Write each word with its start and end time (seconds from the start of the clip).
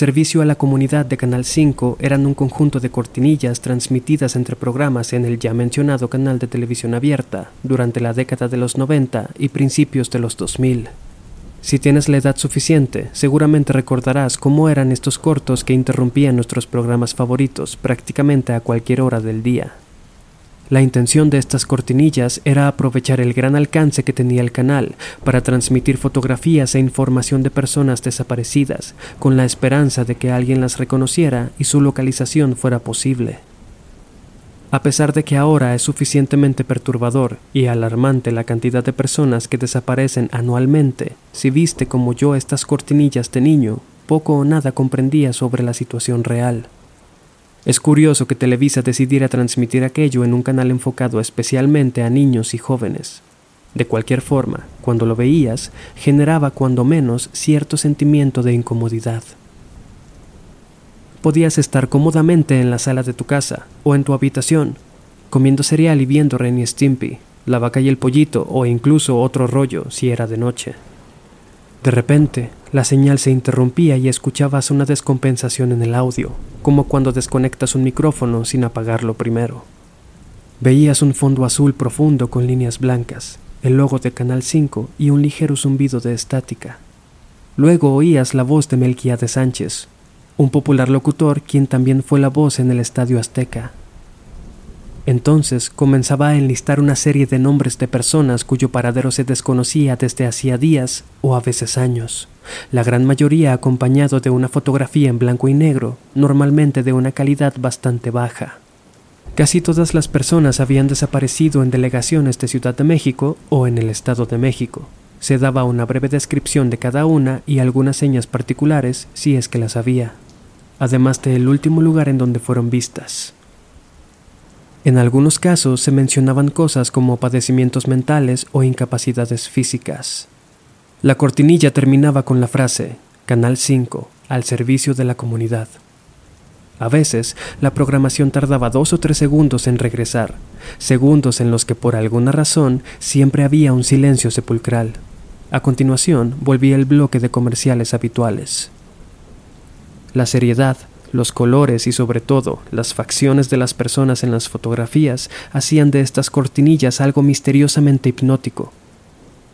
Servicio 0.00 0.40
a 0.40 0.46
la 0.46 0.54
comunidad 0.54 1.04
de 1.04 1.18
Canal 1.18 1.44
5 1.44 1.98
eran 2.00 2.24
un 2.24 2.32
conjunto 2.32 2.80
de 2.80 2.88
cortinillas 2.88 3.60
transmitidas 3.60 4.34
entre 4.34 4.56
programas 4.56 5.12
en 5.12 5.26
el 5.26 5.38
ya 5.38 5.52
mencionado 5.52 6.08
canal 6.08 6.38
de 6.38 6.46
televisión 6.46 6.94
abierta 6.94 7.50
durante 7.62 8.00
la 8.00 8.14
década 8.14 8.48
de 8.48 8.56
los 8.56 8.78
90 8.78 9.28
y 9.38 9.50
principios 9.50 10.08
de 10.08 10.18
los 10.18 10.38
2000. 10.38 10.88
Si 11.60 11.78
tienes 11.78 12.08
la 12.08 12.16
edad 12.16 12.38
suficiente, 12.38 13.10
seguramente 13.12 13.74
recordarás 13.74 14.38
cómo 14.38 14.70
eran 14.70 14.90
estos 14.90 15.18
cortos 15.18 15.64
que 15.64 15.74
interrumpían 15.74 16.34
nuestros 16.34 16.66
programas 16.66 17.14
favoritos 17.14 17.76
prácticamente 17.76 18.54
a 18.54 18.60
cualquier 18.60 19.02
hora 19.02 19.20
del 19.20 19.42
día. 19.42 19.74
La 20.70 20.82
intención 20.82 21.30
de 21.30 21.38
estas 21.38 21.66
cortinillas 21.66 22.40
era 22.44 22.68
aprovechar 22.68 23.20
el 23.20 23.34
gran 23.34 23.56
alcance 23.56 24.04
que 24.04 24.12
tenía 24.12 24.40
el 24.40 24.52
canal 24.52 24.94
para 25.24 25.40
transmitir 25.40 25.98
fotografías 25.98 26.76
e 26.76 26.78
información 26.78 27.42
de 27.42 27.50
personas 27.50 28.02
desaparecidas, 28.02 28.94
con 29.18 29.36
la 29.36 29.44
esperanza 29.44 30.04
de 30.04 30.14
que 30.14 30.30
alguien 30.30 30.60
las 30.60 30.78
reconociera 30.78 31.50
y 31.58 31.64
su 31.64 31.80
localización 31.80 32.54
fuera 32.54 32.78
posible. 32.78 33.40
A 34.70 34.82
pesar 34.82 35.12
de 35.12 35.24
que 35.24 35.36
ahora 35.36 35.74
es 35.74 35.82
suficientemente 35.82 36.62
perturbador 36.62 37.38
y 37.52 37.66
alarmante 37.66 38.30
la 38.30 38.44
cantidad 38.44 38.84
de 38.84 38.92
personas 38.92 39.48
que 39.48 39.58
desaparecen 39.58 40.28
anualmente, 40.30 41.16
si 41.32 41.50
viste 41.50 41.86
como 41.86 42.12
yo 42.12 42.36
estas 42.36 42.64
cortinillas 42.64 43.32
de 43.32 43.40
niño, 43.40 43.80
poco 44.06 44.34
o 44.34 44.44
nada 44.44 44.70
comprendía 44.70 45.32
sobre 45.32 45.64
la 45.64 45.74
situación 45.74 46.22
real. 46.22 46.68
Es 47.64 47.78
curioso 47.78 48.26
que 48.26 48.34
Televisa 48.34 48.80
decidiera 48.80 49.28
transmitir 49.28 49.84
aquello 49.84 50.24
en 50.24 50.32
un 50.32 50.42
canal 50.42 50.70
enfocado 50.70 51.20
especialmente 51.20 52.02
a 52.02 52.08
niños 52.08 52.54
y 52.54 52.58
jóvenes. 52.58 53.22
De 53.74 53.86
cualquier 53.86 54.22
forma, 54.22 54.66
cuando 54.80 55.04
lo 55.04 55.14
veías, 55.14 55.70
generaba 55.94 56.50
cuando 56.50 56.84
menos 56.84 57.28
cierto 57.32 57.76
sentimiento 57.76 58.42
de 58.42 58.54
incomodidad. 58.54 59.22
Podías 61.20 61.58
estar 61.58 61.88
cómodamente 61.88 62.60
en 62.60 62.70
la 62.70 62.78
sala 62.78 63.02
de 63.02 63.12
tu 63.12 63.26
casa 63.26 63.66
o 63.84 63.94
en 63.94 64.04
tu 64.04 64.14
habitación, 64.14 64.76
comiendo 65.28 65.62
cereal 65.62 66.00
y 66.00 66.06
viendo 66.06 66.38
Ren 66.38 66.58
y 66.58 66.66
Stimpy, 66.66 67.18
la 67.44 67.58
vaca 67.58 67.80
y 67.80 67.88
el 67.88 67.98
pollito 67.98 68.46
o 68.48 68.64
incluso 68.64 69.20
otro 69.20 69.46
rollo 69.46 69.90
si 69.90 70.10
era 70.10 70.26
de 70.26 70.38
noche. 70.38 70.74
De 71.82 71.90
repente, 71.90 72.50
la 72.72 72.84
señal 72.84 73.18
se 73.18 73.30
interrumpía 73.30 73.96
y 73.96 74.08
escuchabas 74.08 74.70
una 74.70 74.84
descompensación 74.84 75.72
en 75.72 75.82
el 75.82 75.94
audio, 75.94 76.32
como 76.62 76.84
cuando 76.84 77.12
desconectas 77.12 77.74
un 77.74 77.84
micrófono 77.84 78.44
sin 78.44 78.64
apagarlo 78.64 79.14
primero. 79.14 79.64
Veías 80.60 81.00
un 81.00 81.14
fondo 81.14 81.46
azul 81.46 81.72
profundo 81.72 82.28
con 82.28 82.46
líneas 82.46 82.78
blancas, 82.78 83.38
el 83.62 83.78
logo 83.78 83.98
de 83.98 84.12
Canal 84.12 84.42
5 84.42 84.90
y 84.98 85.08
un 85.08 85.22
ligero 85.22 85.56
zumbido 85.56 86.00
de 86.00 86.12
estática. 86.12 86.78
Luego 87.56 87.94
oías 87.94 88.34
la 88.34 88.42
voz 88.42 88.68
de 88.68 88.76
de 88.76 89.28
Sánchez, 89.28 89.88
un 90.36 90.50
popular 90.50 90.90
locutor 90.90 91.40
quien 91.40 91.66
también 91.66 92.02
fue 92.02 92.20
la 92.20 92.28
voz 92.28 92.58
en 92.60 92.70
el 92.70 92.78
Estadio 92.78 93.18
Azteca, 93.18 93.72
entonces 95.06 95.70
comenzaba 95.70 96.28
a 96.28 96.36
enlistar 96.36 96.80
una 96.80 96.96
serie 96.96 97.26
de 97.26 97.38
nombres 97.38 97.78
de 97.78 97.88
personas 97.88 98.44
cuyo 98.44 98.68
paradero 98.68 99.10
se 99.10 99.24
desconocía 99.24 99.96
desde 99.96 100.26
hacía 100.26 100.58
días 100.58 101.04
o 101.22 101.34
a 101.34 101.40
veces 101.40 101.78
años, 101.78 102.28
la 102.72 102.84
gran 102.84 103.04
mayoría 103.04 103.52
acompañado 103.52 104.20
de 104.20 104.30
una 104.30 104.48
fotografía 104.48 105.08
en 105.08 105.18
blanco 105.18 105.48
y 105.48 105.54
negro, 105.54 105.96
normalmente 106.14 106.82
de 106.82 106.92
una 106.92 107.12
calidad 107.12 107.54
bastante 107.58 108.10
baja. 108.10 108.58
Casi 109.34 109.60
todas 109.60 109.94
las 109.94 110.08
personas 110.08 110.60
habían 110.60 110.88
desaparecido 110.88 111.62
en 111.62 111.70
delegaciones 111.70 112.38
de 112.38 112.48
Ciudad 112.48 112.76
de 112.76 112.84
México 112.84 113.36
o 113.48 113.66
en 113.66 113.78
el 113.78 113.88
Estado 113.88 114.26
de 114.26 114.38
México. 114.38 114.88
Se 115.20 115.38
daba 115.38 115.64
una 115.64 115.86
breve 115.86 116.08
descripción 116.08 116.70
de 116.70 116.78
cada 116.78 117.06
una 117.06 117.42
y 117.46 117.58
algunas 117.58 117.96
señas 117.96 118.26
particulares 118.26 119.06
si 119.14 119.36
es 119.36 119.48
que 119.48 119.58
las 119.58 119.76
había, 119.76 120.12
además 120.78 121.22
del 121.22 121.48
último 121.48 121.80
lugar 121.80 122.08
en 122.08 122.18
donde 122.18 122.40
fueron 122.40 122.70
vistas. 122.70 123.34
En 124.82 124.96
algunos 124.96 125.38
casos 125.38 125.82
se 125.82 125.90
mencionaban 125.90 126.48
cosas 126.48 126.90
como 126.90 127.18
padecimientos 127.18 127.86
mentales 127.86 128.46
o 128.52 128.62
incapacidades 128.62 129.48
físicas. 129.48 130.26
La 131.02 131.16
cortinilla 131.16 131.72
terminaba 131.72 132.24
con 132.24 132.40
la 132.40 132.48
frase 132.48 132.96
Canal 133.26 133.58
5, 133.58 134.08
al 134.28 134.44
servicio 134.44 134.94
de 134.94 135.04
la 135.04 135.14
comunidad. 135.14 135.68
A 136.78 136.88
veces, 136.88 137.36
la 137.60 137.74
programación 137.74 138.30
tardaba 138.30 138.70
dos 138.70 138.94
o 138.94 138.98
tres 138.98 139.18
segundos 139.18 139.66
en 139.66 139.78
regresar, 139.78 140.34
segundos 140.78 141.42
en 141.42 141.50
los 141.50 141.66
que 141.66 141.74
por 141.74 141.94
alguna 141.94 142.32
razón 142.32 142.82
siempre 142.98 143.44
había 143.44 143.74
un 143.74 143.84
silencio 143.84 144.30
sepulcral. 144.30 144.94
A 145.50 145.60
continuación, 145.60 146.34
volvía 146.40 146.74
el 146.74 146.86
bloque 146.86 147.20
de 147.20 147.30
comerciales 147.30 147.92
habituales. 147.92 148.70
La 150.14 150.24
seriedad, 150.24 150.78
los 151.12 151.32
colores 151.32 151.86
y 151.86 151.92
sobre 151.92 152.20
todo 152.20 152.60
las 152.70 152.94
facciones 152.94 153.50
de 153.50 153.56
las 153.56 153.74
personas 153.74 154.22
en 154.22 154.30
las 154.30 154.48
fotografías 154.48 155.30
hacían 155.52 155.90
de 155.90 156.00
estas 156.00 156.30
cortinillas 156.30 157.00
algo 157.00 157.22
misteriosamente 157.22 158.10
hipnótico. 158.10 158.72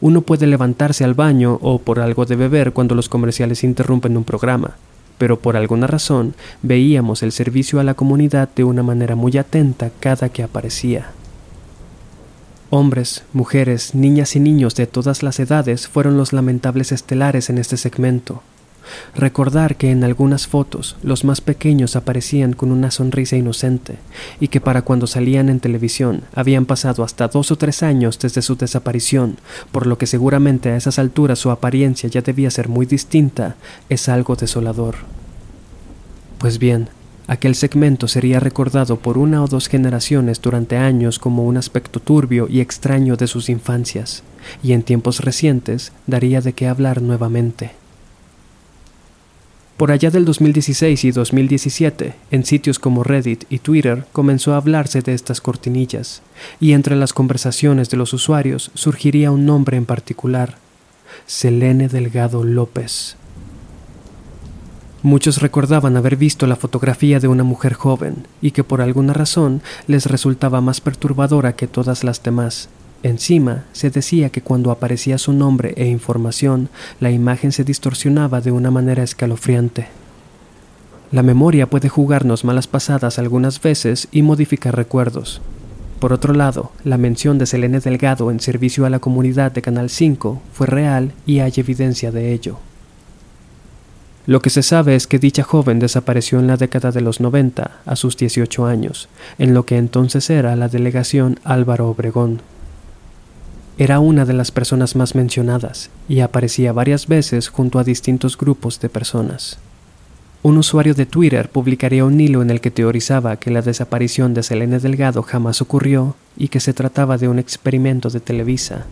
Uno 0.00 0.20
puede 0.20 0.46
levantarse 0.46 1.04
al 1.04 1.14
baño 1.14 1.58
o 1.62 1.78
por 1.78 2.00
algo 2.00 2.26
de 2.26 2.36
beber 2.36 2.72
cuando 2.72 2.94
los 2.94 3.08
comerciales 3.08 3.64
interrumpen 3.64 4.16
un 4.16 4.24
programa, 4.24 4.76
pero 5.18 5.38
por 5.38 5.56
alguna 5.56 5.86
razón 5.86 6.34
veíamos 6.62 7.22
el 7.22 7.32
servicio 7.32 7.80
a 7.80 7.84
la 7.84 7.94
comunidad 7.94 8.50
de 8.54 8.64
una 8.64 8.82
manera 8.82 9.16
muy 9.16 9.36
atenta 9.38 9.90
cada 10.00 10.28
que 10.28 10.42
aparecía. 10.42 11.10
Hombres, 12.68 13.22
mujeres, 13.32 13.94
niñas 13.94 14.36
y 14.36 14.40
niños 14.40 14.74
de 14.74 14.86
todas 14.86 15.22
las 15.22 15.38
edades 15.38 15.88
fueron 15.88 16.16
los 16.16 16.32
lamentables 16.32 16.92
estelares 16.92 17.48
en 17.48 17.58
este 17.58 17.76
segmento, 17.76 18.42
Recordar 19.14 19.76
que 19.76 19.90
en 19.90 20.04
algunas 20.04 20.46
fotos 20.46 20.96
los 21.02 21.24
más 21.24 21.40
pequeños 21.40 21.96
aparecían 21.96 22.52
con 22.52 22.70
una 22.72 22.90
sonrisa 22.90 23.36
inocente 23.36 23.96
y 24.40 24.48
que 24.48 24.60
para 24.60 24.82
cuando 24.82 25.06
salían 25.06 25.48
en 25.48 25.60
televisión 25.60 26.22
habían 26.34 26.66
pasado 26.66 27.02
hasta 27.02 27.28
dos 27.28 27.50
o 27.50 27.56
tres 27.56 27.82
años 27.82 28.18
desde 28.18 28.42
su 28.42 28.56
desaparición, 28.56 29.36
por 29.72 29.86
lo 29.86 29.98
que 29.98 30.06
seguramente 30.06 30.70
a 30.70 30.76
esas 30.76 30.98
alturas 30.98 31.38
su 31.38 31.50
apariencia 31.50 32.08
ya 32.08 32.22
debía 32.22 32.50
ser 32.50 32.68
muy 32.68 32.86
distinta, 32.86 33.56
es 33.88 34.08
algo 34.08 34.36
desolador. 34.36 34.96
Pues 36.38 36.58
bien, 36.58 36.88
aquel 37.26 37.54
segmento 37.54 38.08
sería 38.08 38.40
recordado 38.40 38.98
por 38.98 39.18
una 39.18 39.42
o 39.42 39.46
dos 39.46 39.68
generaciones 39.68 40.40
durante 40.40 40.76
años 40.76 41.18
como 41.18 41.44
un 41.44 41.56
aspecto 41.56 42.00
turbio 42.00 42.46
y 42.48 42.60
extraño 42.60 43.16
de 43.16 43.26
sus 43.26 43.48
infancias, 43.48 44.22
y 44.62 44.72
en 44.72 44.82
tiempos 44.82 45.20
recientes 45.20 45.92
daría 46.06 46.40
de 46.40 46.52
qué 46.52 46.68
hablar 46.68 47.02
nuevamente. 47.02 47.72
Por 49.76 49.92
allá 49.92 50.10
del 50.10 50.24
2016 50.24 51.04
y 51.04 51.10
2017, 51.10 52.14
en 52.30 52.44
sitios 52.46 52.78
como 52.78 53.04
Reddit 53.04 53.44
y 53.50 53.58
Twitter 53.58 54.06
comenzó 54.12 54.54
a 54.54 54.56
hablarse 54.56 55.02
de 55.02 55.12
estas 55.12 55.42
cortinillas, 55.42 56.22
y 56.60 56.72
entre 56.72 56.96
las 56.96 57.12
conversaciones 57.12 57.90
de 57.90 57.98
los 57.98 58.14
usuarios 58.14 58.70
surgiría 58.72 59.30
un 59.30 59.44
nombre 59.44 59.76
en 59.76 59.84
particular, 59.84 60.56
Selene 61.26 61.88
Delgado 61.88 62.42
López. 62.42 63.16
Muchos 65.02 65.42
recordaban 65.42 65.98
haber 65.98 66.16
visto 66.16 66.46
la 66.46 66.56
fotografía 66.56 67.20
de 67.20 67.28
una 67.28 67.44
mujer 67.44 67.74
joven 67.74 68.26
y 68.40 68.52
que 68.52 68.64
por 68.64 68.80
alguna 68.80 69.12
razón 69.12 69.60
les 69.86 70.06
resultaba 70.06 70.62
más 70.62 70.80
perturbadora 70.80 71.54
que 71.54 71.66
todas 71.66 72.02
las 72.02 72.22
demás, 72.22 72.70
Encima, 73.02 73.64
se 73.72 73.90
decía 73.90 74.30
que 74.30 74.40
cuando 74.40 74.70
aparecía 74.70 75.18
su 75.18 75.32
nombre 75.32 75.74
e 75.76 75.86
información, 75.86 76.68
la 76.98 77.10
imagen 77.10 77.52
se 77.52 77.64
distorsionaba 77.64 78.40
de 78.40 78.52
una 78.52 78.70
manera 78.70 79.02
escalofriante. 79.02 79.88
La 81.12 81.22
memoria 81.22 81.68
puede 81.68 81.88
jugarnos 81.88 82.44
malas 82.44 82.66
pasadas 82.66 83.18
algunas 83.18 83.60
veces 83.60 84.08
y 84.10 84.22
modificar 84.22 84.74
recuerdos. 84.74 85.40
Por 86.00 86.12
otro 86.12 86.34
lado, 86.34 86.72
la 86.84 86.98
mención 86.98 87.38
de 87.38 87.46
Selene 87.46 87.80
Delgado 87.80 88.30
en 88.30 88.40
servicio 88.40 88.84
a 88.84 88.90
la 88.90 88.98
comunidad 88.98 89.52
de 89.52 89.62
Canal 89.62 89.88
5 89.88 90.42
fue 90.52 90.66
real 90.66 91.12
y 91.24 91.38
hay 91.38 91.52
evidencia 91.56 92.10
de 92.10 92.32
ello. 92.32 92.58
Lo 94.26 94.42
que 94.42 94.50
se 94.50 94.64
sabe 94.64 94.96
es 94.96 95.06
que 95.06 95.20
dicha 95.20 95.44
joven 95.44 95.78
desapareció 95.78 96.40
en 96.40 96.48
la 96.48 96.56
década 96.56 96.90
de 96.90 97.00
los 97.00 97.20
90, 97.20 97.70
a 97.86 97.96
sus 97.96 98.16
18 98.16 98.66
años, 98.66 99.08
en 99.38 99.54
lo 99.54 99.64
que 99.64 99.78
entonces 99.78 100.28
era 100.28 100.56
la 100.56 100.68
delegación 100.68 101.38
Álvaro 101.44 101.88
Obregón. 101.88 102.42
Era 103.78 104.00
una 104.00 104.24
de 104.24 104.32
las 104.32 104.50
personas 104.50 104.96
más 104.96 105.14
mencionadas 105.14 105.90
y 106.08 106.20
aparecía 106.20 106.72
varias 106.72 107.06
veces 107.08 107.48
junto 107.48 107.78
a 107.78 107.84
distintos 107.84 108.38
grupos 108.38 108.80
de 108.80 108.88
personas. 108.88 109.58
Un 110.42 110.56
usuario 110.56 110.94
de 110.94 111.04
Twitter 111.04 111.50
publicaría 111.50 112.06
un 112.06 112.18
hilo 112.18 112.40
en 112.40 112.50
el 112.50 112.62
que 112.62 112.70
teorizaba 112.70 113.36
que 113.36 113.50
la 113.50 113.60
desaparición 113.60 114.32
de 114.32 114.42
Selene 114.42 114.78
Delgado 114.78 115.22
jamás 115.22 115.60
ocurrió 115.60 116.16
y 116.38 116.48
que 116.48 116.60
se 116.60 116.72
trataba 116.72 117.18
de 117.18 117.28
un 117.28 117.38
experimento 117.38 118.08
de 118.08 118.20
Televisa. 118.20 118.86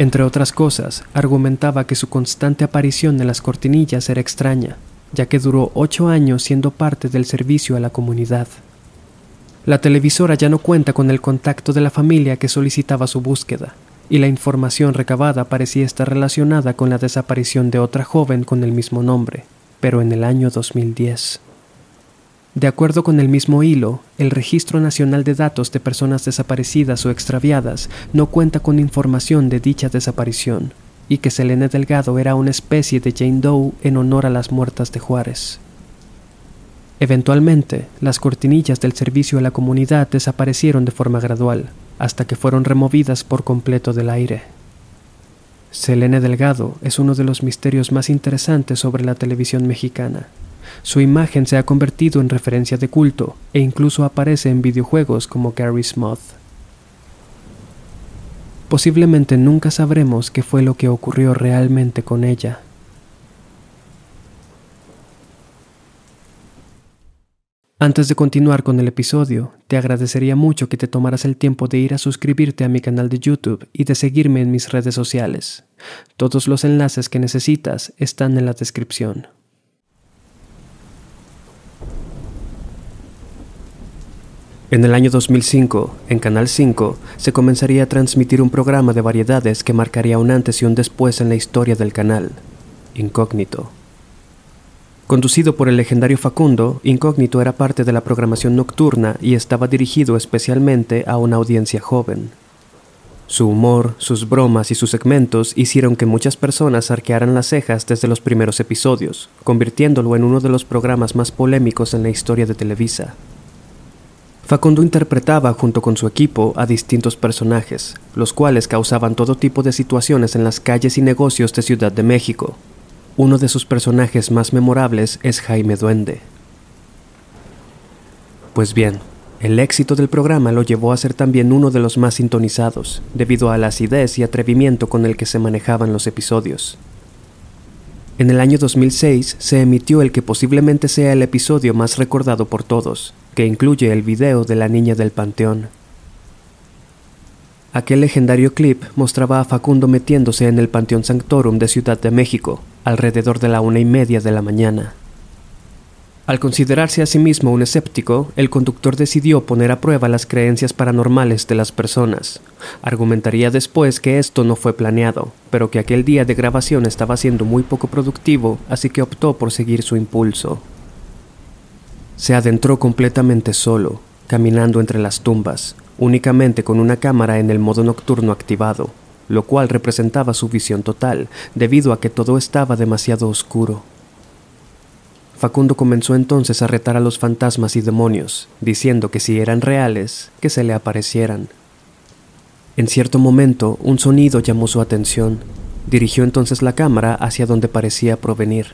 Entre 0.00 0.24
otras 0.24 0.50
cosas, 0.50 1.04
argumentaba 1.14 1.86
que 1.86 1.94
su 1.94 2.08
constante 2.08 2.64
aparición 2.64 3.20
en 3.20 3.28
las 3.28 3.40
cortinillas 3.40 4.08
era 4.10 4.20
extraña, 4.20 4.76
ya 5.12 5.26
que 5.26 5.38
duró 5.38 5.70
ocho 5.74 6.08
años 6.08 6.42
siendo 6.42 6.72
parte 6.72 7.08
del 7.08 7.24
servicio 7.24 7.76
a 7.76 7.80
la 7.80 7.90
comunidad. 7.90 8.48
La 9.66 9.80
televisora 9.80 10.36
ya 10.36 10.48
no 10.48 10.58
cuenta 10.58 10.92
con 10.92 11.10
el 11.10 11.20
contacto 11.20 11.72
de 11.72 11.80
la 11.80 11.90
familia 11.90 12.36
que 12.36 12.48
solicitaba 12.48 13.08
su 13.08 13.20
búsqueda, 13.20 13.74
y 14.08 14.18
la 14.18 14.28
información 14.28 14.94
recabada 14.94 15.42
parecía 15.46 15.84
estar 15.84 16.08
relacionada 16.08 16.74
con 16.74 16.88
la 16.88 16.98
desaparición 16.98 17.72
de 17.72 17.80
otra 17.80 18.04
joven 18.04 18.44
con 18.44 18.62
el 18.62 18.70
mismo 18.70 19.02
nombre, 19.02 19.42
pero 19.80 20.00
en 20.00 20.12
el 20.12 20.22
año 20.22 20.50
2010. 20.50 21.40
De 22.54 22.68
acuerdo 22.68 23.02
con 23.02 23.18
el 23.18 23.28
mismo 23.28 23.64
hilo, 23.64 23.98
el 24.18 24.30
Registro 24.30 24.78
Nacional 24.78 25.24
de 25.24 25.34
Datos 25.34 25.72
de 25.72 25.80
Personas 25.80 26.24
Desaparecidas 26.24 27.04
o 27.04 27.10
Extraviadas 27.10 27.90
no 28.12 28.26
cuenta 28.26 28.60
con 28.60 28.78
información 28.78 29.48
de 29.48 29.58
dicha 29.58 29.88
desaparición, 29.88 30.74
y 31.08 31.18
que 31.18 31.32
Selene 31.32 31.66
Delgado 31.66 32.20
era 32.20 32.36
una 32.36 32.50
especie 32.50 33.00
de 33.00 33.12
Jane 33.12 33.40
Doe 33.40 33.72
en 33.82 33.96
honor 33.96 34.26
a 34.26 34.30
las 34.30 34.52
muertas 34.52 34.92
de 34.92 35.00
Juárez. 35.00 35.58
Eventualmente, 36.98 37.86
las 38.00 38.18
cortinillas 38.18 38.80
del 38.80 38.92
servicio 38.94 39.38
a 39.38 39.42
la 39.42 39.50
comunidad 39.50 40.08
desaparecieron 40.08 40.84
de 40.84 40.92
forma 40.92 41.20
gradual, 41.20 41.68
hasta 41.98 42.26
que 42.26 42.36
fueron 42.36 42.64
removidas 42.64 43.22
por 43.22 43.44
completo 43.44 43.92
del 43.92 44.08
aire. 44.08 44.42
Selene 45.70 46.20
Delgado 46.20 46.76
es 46.80 46.98
uno 46.98 47.14
de 47.14 47.24
los 47.24 47.42
misterios 47.42 47.92
más 47.92 48.08
interesantes 48.08 48.78
sobre 48.78 49.04
la 49.04 49.14
televisión 49.14 49.66
mexicana. 49.66 50.28
Su 50.82 51.00
imagen 51.00 51.46
se 51.46 51.58
ha 51.58 51.64
convertido 51.64 52.20
en 52.20 52.30
referencia 52.30 52.78
de 52.78 52.88
culto 52.88 53.36
e 53.52 53.60
incluso 53.60 54.04
aparece 54.04 54.48
en 54.48 54.62
videojuegos 54.62 55.26
como 55.26 55.52
Gary's 55.54 55.96
Moth. 55.98 56.20
Posiblemente 58.68 59.36
nunca 59.36 59.70
sabremos 59.70 60.30
qué 60.30 60.42
fue 60.42 60.62
lo 60.62 60.74
que 60.74 60.88
ocurrió 60.88 61.34
realmente 61.34 62.02
con 62.02 62.24
ella. 62.24 62.60
Antes 67.78 68.08
de 68.08 68.14
continuar 68.14 68.62
con 68.62 68.80
el 68.80 68.88
episodio, 68.88 69.52
te 69.66 69.76
agradecería 69.76 70.34
mucho 70.34 70.70
que 70.70 70.78
te 70.78 70.88
tomaras 70.88 71.26
el 71.26 71.36
tiempo 71.36 71.68
de 71.68 71.76
ir 71.76 71.92
a 71.92 71.98
suscribirte 71.98 72.64
a 72.64 72.70
mi 72.70 72.80
canal 72.80 73.10
de 73.10 73.18
YouTube 73.18 73.68
y 73.74 73.84
de 73.84 73.94
seguirme 73.94 74.40
en 74.40 74.50
mis 74.50 74.72
redes 74.72 74.94
sociales. 74.94 75.64
Todos 76.16 76.48
los 76.48 76.64
enlaces 76.64 77.10
que 77.10 77.18
necesitas 77.18 77.92
están 77.98 78.38
en 78.38 78.46
la 78.46 78.54
descripción. 78.54 79.26
En 84.70 84.82
el 84.82 84.94
año 84.94 85.10
2005, 85.10 85.96
en 86.08 86.18
Canal 86.18 86.48
5, 86.48 86.96
se 87.18 87.34
comenzaría 87.34 87.82
a 87.82 87.88
transmitir 87.88 88.40
un 88.40 88.48
programa 88.48 88.94
de 88.94 89.02
variedades 89.02 89.62
que 89.62 89.74
marcaría 89.74 90.18
un 90.18 90.30
antes 90.30 90.62
y 90.62 90.64
un 90.64 90.74
después 90.74 91.20
en 91.20 91.28
la 91.28 91.34
historia 91.34 91.76
del 91.76 91.92
canal, 91.92 92.30
Incógnito. 92.94 93.70
Conducido 95.06 95.54
por 95.54 95.68
el 95.68 95.76
legendario 95.76 96.18
Facundo, 96.18 96.80
Incógnito 96.82 97.40
era 97.40 97.52
parte 97.52 97.84
de 97.84 97.92
la 97.92 98.00
programación 98.00 98.56
nocturna 98.56 99.16
y 99.20 99.34
estaba 99.34 99.68
dirigido 99.68 100.16
especialmente 100.16 101.04
a 101.06 101.16
una 101.16 101.36
audiencia 101.36 101.80
joven. 101.80 102.30
Su 103.28 103.48
humor, 103.48 103.94
sus 103.98 104.28
bromas 104.28 104.72
y 104.72 104.74
sus 104.74 104.90
segmentos 104.90 105.52
hicieron 105.54 105.94
que 105.94 106.06
muchas 106.06 106.36
personas 106.36 106.90
arquearan 106.90 107.34
las 107.34 107.46
cejas 107.46 107.86
desde 107.86 108.08
los 108.08 108.20
primeros 108.20 108.58
episodios, 108.58 109.28
convirtiéndolo 109.44 110.16
en 110.16 110.24
uno 110.24 110.40
de 110.40 110.48
los 110.48 110.64
programas 110.64 111.14
más 111.14 111.30
polémicos 111.30 111.94
en 111.94 112.02
la 112.02 112.08
historia 112.08 112.46
de 112.46 112.54
Televisa. 112.54 113.14
Facundo 114.44 114.82
interpretaba 114.82 115.52
junto 115.52 115.82
con 115.82 115.96
su 115.96 116.08
equipo 116.08 116.52
a 116.56 116.66
distintos 116.66 117.14
personajes, 117.14 117.94
los 118.16 118.32
cuales 118.32 118.66
causaban 118.66 119.14
todo 119.14 119.36
tipo 119.36 119.62
de 119.62 119.72
situaciones 119.72 120.34
en 120.34 120.42
las 120.42 120.58
calles 120.58 120.98
y 120.98 121.02
negocios 121.02 121.52
de 121.52 121.62
Ciudad 121.62 121.92
de 121.92 122.02
México, 122.02 122.56
uno 123.16 123.38
de 123.38 123.48
sus 123.48 123.64
personajes 123.64 124.30
más 124.30 124.52
memorables 124.52 125.18
es 125.22 125.40
Jaime 125.40 125.76
Duende. 125.76 126.20
Pues 128.52 128.74
bien, 128.74 129.00
el 129.40 129.58
éxito 129.58 129.96
del 129.96 130.08
programa 130.08 130.52
lo 130.52 130.62
llevó 130.62 130.92
a 130.92 130.96
ser 130.98 131.14
también 131.14 131.52
uno 131.52 131.70
de 131.70 131.80
los 131.80 131.96
más 131.96 132.14
sintonizados, 132.14 133.02
debido 133.14 133.50
a 133.50 133.58
la 133.58 133.68
acidez 133.68 134.18
y 134.18 134.22
atrevimiento 134.22 134.88
con 134.88 135.06
el 135.06 135.16
que 135.16 135.24
se 135.24 135.38
manejaban 135.38 135.94
los 135.94 136.06
episodios. 136.06 136.76
En 138.18 138.30
el 138.30 138.40
año 138.40 138.58
2006 138.58 139.36
se 139.38 139.60
emitió 139.60 140.02
el 140.02 140.12
que 140.12 140.22
posiblemente 140.22 140.88
sea 140.88 141.12
el 141.12 141.22
episodio 141.22 141.72
más 141.72 141.96
recordado 141.96 142.46
por 142.46 142.64
todos, 142.64 143.14
que 143.34 143.46
incluye 143.46 143.92
el 143.92 144.02
video 144.02 144.44
de 144.44 144.56
la 144.56 144.68
niña 144.68 144.94
del 144.94 145.10
panteón. 145.10 145.68
Aquel 147.72 148.00
legendario 148.00 148.54
clip 148.54 148.84
mostraba 148.94 149.40
a 149.40 149.44
Facundo 149.44 149.86
metiéndose 149.86 150.48
en 150.48 150.58
el 150.58 150.70
Panteón 150.70 151.04
Sanctorum 151.04 151.58
de 151.58 151.68
Ciudad 151.68 152.00
de 152.00 152.10
México, 152.10 152.62
alrededor 152.86 153.40
de 153.40 153.48
la 153.48 153.60
una 153.60 153.80
y 153.80 153.84
media 153.84 154.20
de 154.20 154.30
la 154.30 154.42
mañana. 154.42 154.94
Al 156.24 156.38
considerarse 156.38 157.02
a 157.02 157.06
sí 157.06 157.18
mismo 157.18 157.50
un 157.50 157.62
escéptico, 157.62 158.30
el 158.36 158.48
conductor 158.48 158.94
decidió 158.94 159.44
poner 159.44 159.72
a 159.72 159.80
prueba 159.80 160.08
las 160.08 160.24
creencias 160.24 160.72
paranormales 160.72 161.48
de 161.48 161.56
las 161.56 161.72
personas. 161.72 162.40
Argumentaría 162.82 163.50
después 163.50 163.98
que 163.98 164.20
esto 164.20 164.44
no 164.44 164.54
fue 164.54 164.72
planeado, 164.72 165.32
pero 165.50 165.68
que 165.68 165.80
aquel 165.80 166.04
día 166.04 166.24
de 166.24 166.34
grabación 166.34 166.86
estaba 166.86 167.16
siendo 167.16 167.44
muy 167.44 167.64
poco 167.64 167.88
productivo, 167.88 168.60
así 168.68 168.88
que 168.88 169.02
optó 169.02 169.36
por 169.36 169.50
seguir 169.50 169.82
su 169.82 169.96
impulso. 169.96 170.60
Se 172.14 172.36
adentró 172.36 172.78
completamente 172.78 173.52
solo, 173.52 174.00
caminando 174.28 174.78
entre 174.78 175.00
las 175.00 175.22
tumbas, 175.22 175.74
únicamente 175.98 176.62
con 176.62 176.78
una 176.78 176.98
cámara 176.98 177.40
en 177.40 177.50
el 177.50 177.58
modo 177.58 177.82
nocturno 177.82 178.30
activado, 178.30 178.90
lo 179.28 179.44
cual 179.44 179.68
representaba 179.68 180.34
su 180.34 180.48
visión 180.48 180.82
total, 180.82 181.28
debido 181.54 181.92
a 181.92 182.00
que 182.00 182.10
todo 182.10 182.38
estaba 182.38 182.76
demasiado 182.76 183.28
oscuro. 183.28 183.82
Facundo 185.36 185.76
comenzó 185.76 186.14
entonces 186.14 186.62
a 186.62 186.66
retar 186.66 186.96
a 186.96 187.00
los 187.00 187.18
fantasmas 187.18 187.76
y 187.76 187.82
demonios, 187.82 188.48
diciendo 188.60 189.10
que 189.10 189.20
si 189.20 189.38
eran 189.38 189.60
reales, 189.60 190.30
que 190.40 190.48
se 190.48 190.64
le 190.64 190.72
aparecieran. 190.72 191.48
En 192.78 192.88
cierto 192.88 193.18
momento, 193.18 193.78
un 193.82 193.98
sonido 193.98 194.40
llamó 194.40 194.66
su 194.66 194.80
atención. 194.80 195.38
Dirigió 195.86 196.24
entonces 196.24 196.62
la 196.62 196.74
cámara 196.74 197.14
hacia 197.14 197.46
donde 197.46 197.68
parecía 197.68 198.16
provenir. 198.16 198.68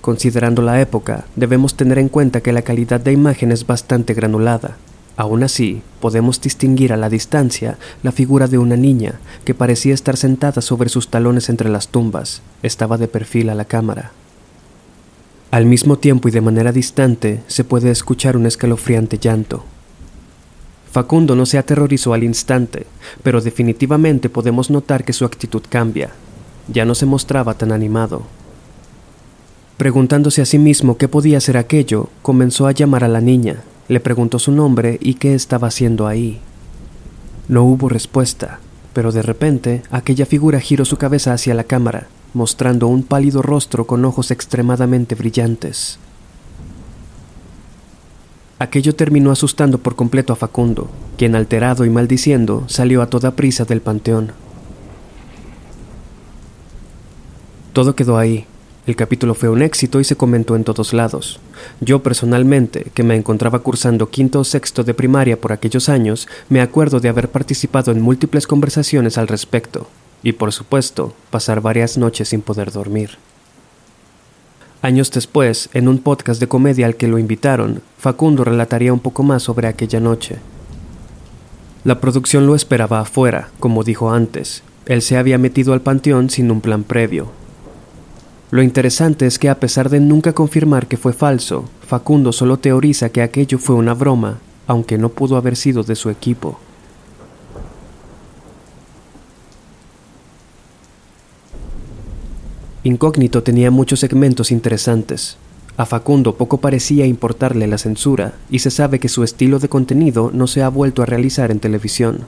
Considerando 0.00 0.62
la 0.62 0.80
época, 0.80 1.24
debemos 1.36 1.74
tener 1.74 1.98
en 1.98 2.08
cuenta 2.08 2.40
que 2.40 2.52
la 2.52 2.62
calidad 2.62 3.00
de 3.00 3.12
imagen 3.12 3.52
es 3.52 3.66
bastante 3.66 4.14
granulada, 4.14 4.76
Aún 5.16 5.42
así, 5.42 5.82
podemos 6.00 6.40
distinguir 6.40 6.92
a 6.92 6.96
la 6.96 7.10
distancia 7.10 7.78
la 8.02 8.12
figura 8.12 8.46
de 8.46 8.58
una 8.58 8.76
niña 8.76 9.20
que 9.44 9.54
parecía 9.54 9.94
estar 9.94 10.16
sentada 10.16 10.62
sobre 10.62 10.88
sus 10.88 11.08
talones 11.08 11.48
entre 11.48 11.68
las 11.68 11.88
tumbas. 11.88 12.42
Estaba 12.62 12.96
de 12.96 13.08
perfil 13.08 13.50
a 13.50 13.54
la 13.54 13.64
cámara. 13.64 14.12
Al 15.50 15.66
mismo 15.66 15.98
tiempo 15.98 16.28
y 16.28 16.30
de 16.30 16.40
manera 16.40 16.72
distante 16.72 17.42
se 17.48 17.64
puede 17.64 17.90
escuchar 17.90 18.36
un 18.36 18.46
escalofriante 18.46 19.18
llanto. 19.18 19.64
Facundo 20.92 21.36
no 21.36 21.46
se 21.46 21.58
aterrorizó 21.58 22.14
al 22.14 22.24
instante, 22.24 22.86
pero 23.22 23.40
definitivamente 23.40 24.28
podemos 24.28 24.70
notar 24.70 25.04
que 25.04 25.12
su 25.12 25.24
actitud 25.24 25.62
cambia. 25.68 26.10
Ya 26.68 26.84
no 26.84 26.94
se 26.94 27.06
mostraba 27.06 27.54
tan 27.54 27.72
animado. 27.72 28.22
Preguntándose 29.76 30.42
a 30.42 30.46
sí 30.46 30.58
mismo 30.58 30.98
qué 30.98 31.08
podía 31.08 31.40
ser 31.40 31.56
aquello, 31.56 32.10
comenzó 32.22 32.66
a 32.66 32.72
llamar 32.72 33.02
a 33.02 33.08
la 33.08 33.20
niña, 33.20 33.62
le 33.90 33.98
preguntó 33.98 34.38
su 34.38 34.52
nombre 34.52 34.98
y 35.02 35.14
qué 35.14 35.34
estaba 35.34 35.66
haciendo 35.66 36.06
ahí. 36.06 36.38
No 37.48 37.64
hubo 37.64 37.88
respuesta, 37.88 38.60
pero 38.92 39.10
de 39.10 39.20
repente 39.20 39.82
aquella 39.90 40.26
figura 40.26 40.60
giró 40.60 40.84
su 40.84 40.96
cabeza 40.96 41.32
hacia 41.32 41.54
la 41.54 41.64
cámara, 41.64 42.06
mostrando 42.32 42.86
un 42.86 43.02
pálido 43.02 43.42
rostro 43.42 43.88
con 43.88 44.04
ojos 44.04 44.30
extremadamente 44.30 45.16
brillantes. 45.16 45.98
Aquello 48.60 48.94
terminó 48.94 49.32
asustando 49.32 49.78
por 49.78 49.96
completo 49.96 50.32
a 50.32 50.36
Facundo, 50.36 50.88
quien 51.18 51.34
alterado 51.34 51.84
y 51.84 51.90
maldiciendo 51.90 52.62
salió 52.68 53.02
a 53.02 53.10
toda 53.10 53.34
prisa 53.34 53.64
del 53.64 53.80
panteón. 53.80 54.30
Todo 57.72 57.96
quedó 57.96 58.18
ahí, 58.18 58.46
el 58.86 58.96
capítulo 58.96 59.34
fue 59.34 59.50
un 59.50 59.62
éxito 59.62 60.00
y 60.00 60.04
se 60.04 60.16
comentó 60.16 60.56
en 60.56 60.64
todos 60.64 60.92
lados. 60.92 61.38
Yo 61.80 62.02
personalmente, 62.02 62.86
que 62.94 63.02
me 63.02 63.14
encontraba 63.14 63.58
cursando 63.58 64.08
quinto 64.08 64.40
o 64.40 64.44
sexto 64.44 64.84
de 64.84 64.94
primaria 64.94 65.40
por 65.40 65.52
aquellos 65.52 65.88
años, 65.88 66.28
me 66.48 66.60
acuerdo 66.60 66.98
de 66.98 67.10
haber 67.10 67.28
participado 67.28 67.92
en 67.92 68.00
múltiples 68.00 68.46
conversaciones 68.46 69.18
al 69.18 69.28
respecto, 69.28 69.86
y 70.22 70.32
por 70.32 70.52
supuesto, 70.52 71.14
pasar 71.30 71.60
varias 71.60 71.98
noches 71.98 72.28
sin 72.30 72.40
poder 72.40 72.72
dormir. 72.72 73.18
Años 74.82 75.10
después, 75.10 75.68
en 75.74 75.88
un 75.88 75.98
podcast 75.98 76.40
de 76.40 76.48
comedia 76.48 76.86
al 76.86 76.96
que 76.96 77.06
lo 77.06 77.18
invitaron, 77.18 77.82
Facundo 77.98 78.44
relataría 78.44 78.94
un 78.94 79.00
poco 79.00 79.22
más 79.22 79.42
sobre 79.42 79.68
aquella 79.68 80.00
noche. 80.00 80.36
La 81.84 82.00
producción 82.00 82.46
lo 82.46 82.54
esperaba 82.54 83.00
afuera, 83.00 83.50
como 83.60 83.84
dijo 83.84 84.10
antes. 84.10 84.62
Él 84.86 85.02
se 85.02 85.18
había 85.18 85.36
metido 85.36 85.74
al 85.74 85.82
panteón 85.82 86.30
sin 86.30 86.50
un 86.50 86.62
plan 86.62 86.82
previo, 86.82 87.30
lo 88.50 88.62
interesante 88.62 89.26
es 89.26 89.38
que 89.38 89.48
a 89.48 89.60
pesar 89.60 89.90
de 89.90 90.00
nunca 90.00 90.32
confirmar 90.32 90.88
que 90.88 90.96
fue 90.96 91.12
falso, 91.12 91.68
Facundo 91.86 92.32
solo 92.32 92.58
teoriza 92.58 93.10
que 93.10 93.22
aquello 93.22 93.58
fue 93.58 93.76
una 93.76 93.94
broma, 93.94 94.38
aunque 94.66 94.98
no 94.98 95.08
pudo 95.08 95.36
haber 95.36 95.54
sido 95.56 95.84
de 95.84 95.94
su 95.94 96.10
equipo. 96.10 96.58
Incógnito 102.82 103.42
tenía 103.42 103.70
muchos 103.70 104.00
segmentos 104.00 104.50
interesantes. 104.50 105.36
A 105.76 105.86
Facundo 105.86 106.34
poco 106.34 106.58
parecía 106.58 107.06
importarle 107.06 107.66
la 107.66 107.78
censura, 107.78 108.34
y 108.50 108.60
se 108.60 108.70
sabe 108.70 108.98
que 108.98 109.08
su 109.08 109.22
estilo 109.22 109.60
de 109.60 109.68
contenido 109.68 110.30
no 110.32 110.46
se 110.46 110.62
ha 110.62 110.68
vuelto 110.68 111.02
a 111.02 111.06
realizar 111.06 111.50
en 111.50 111.60
televisión. 111.60 112.26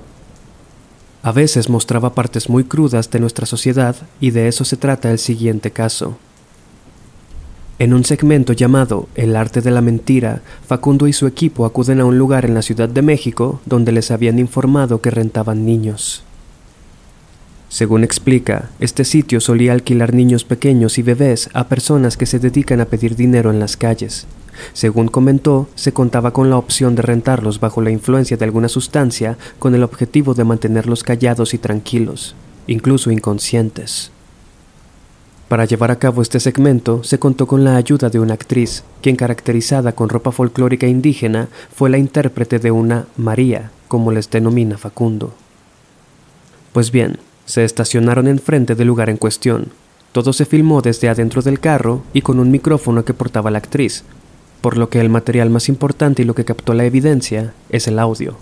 A 1.23 1.31
veces 1.31 1.69
mostraba 1.69 2.14
partes 2.14 2.49
muy 2.49 2.64
crudas 2.64 3.11
de 3.11 3.21
nuestra 3.21 3.47
sociedad 3.47 3.95
y 4.21 4.33
de 4.33 4.49
eso 4.49 4.64
se 4.64 4.76
trata 4.76 5.11
el 5.11 5.21
siguiente 5.21 5.71
caso. 5.71 6.17
En 7.79 7.95
un 7.95 8.05
segmento 8.05 8.52
llamado 8.52 9.09
El 9.14 9.37
arte 9.37 9.61
de 9.61 9.71
la 9.71 9.81
mentira, 9.81 10.43
Facundo 10.67 11.07
y 11.07 11.12
su 11.12 11.26
equipo 11.26 11.64
acuden 11.64 12.00
a 12.00 12.05
un 12.05 12.19
lugar 12.19 12.45
en 12.45 12.55
la 12.55 12.62
Ciudad 12.62 12.88
de 12.88 13.02
México 13.02 13.61
donde 13.67 13.93
les 13.93 14.11
habían 14.11 14.38
informado 14.38 15.00
que 15.00 15.11
rentaban 15.11 15.64
niños. 15.64 16.25
Según 17.69 18.05
explica, 18.05 18.71
este 18.81 19.05
sitio 19.05 19.41
solía 19.41 19.73
alquilar 19.73 20.12
niños 20.12 20.45
pequeños 20.45 20.99
y 20.99 21.02
bebés 21.02 21.49
a 21.55 21.69
personas 21.69 22.17
que 22.17 22.26
se 22.26 22.38
dedican 22.38 22.81
a 22.81 22.85
pedir 22.85 23.17
dinero 23.17 23.50
en 23.50 23.61
las 23.61 23.76
calles. 23.76 24.26
Según 24.73 25.09
comentó, 25.09 25.68
se 25.75 25.92
contaba 25.92 26.32
con 26.32 26.50
la 26.50 26.56
opción 26.56 26.94
de 26.94 27.02
rentarlos 27.02 27.61
bajo 27.61 27.80
la 27.80 27.90
influencia 27.90 28.37
de 28.37 28.44
alguna 28.44 28.68
sustancia 28.68 29.37
con 29.59 29.75
el 29.75 29.82
objetivo 29.82 30.35
de 30.35 30.44
mantenerlos 30.44 31.02
callados 31.02 31.54
y 31.54 31.59
tranquilos, 31.59 32.35
incluso 32.66 33.11
inconscientes. 33.11 34.11
Para 35.52 35.66
llevar 35.66 35.90
a 35.90 35.99
cabo 35.99 36.23
este 36.23 36.40
segmento 36.40 37.04
se 37.04 37.18
contó 37.18 37.47
con 37.47 37.62
la 37.62 37.76
ayuda 37.76 38.09
de 38.09 38.18
una 38.18 38.32
actriz, 38.32 38.85
quien 39.02 39.16
caracterizada 39.16 39.92
con 39.92 40.09
ropa 40.09 40.32
folclórica 40.32 40.87
indígena 40.87 41.49
fue 41.75 41.90
la 41.90 41.99
intérprete 41.99 42.59
de 42.59 42.71
una 42.71 43.04
María, 43.18 43.71
como 43.87 44.12
les 44.12 44.30
denomina 44.30 44.78
Facundo. 44.78 45.35
Pues 46.73 46.90
bien, 46.90 47.18
se 47.44 47.64
estacionaron 47.64 48.28
enfrente 48.28 48.75
del 48.75 48.88
lugar 48.88 49.11
en 49.11 49.18
cuestión. 49.18 49.73
Todo 50.12 50.32
se 50.32 50.47
filmó 50.47 50.80
desde 50.80 51.11
adentro 51.11 51.42
del 51.42 51.61
carro 51.61 52.02
y 52.14 52.23
con 52.23 52.38
un 52.38 52.50
micrófono 52.50 53.04
que 53.04 53.12
portaba 53.12 53.50
la 53.50 53.59
actriz, 53.59 54.04
por 54.62 54.78
lo 54.78 54.88
que 54.88 55.00
el 55.00 55.11
material 55.11 55.50
más 55.50 55.69
importante 55.69 56.23
y 56.23 56.25
lo 56.25 56.35
que 56.35 56.47
captó 56.47 56.73
la 56.73 56.85
evidencia 56.85 57.52
es 57.69 57.88
el 57.88 57.99
audio. 57.99 58.38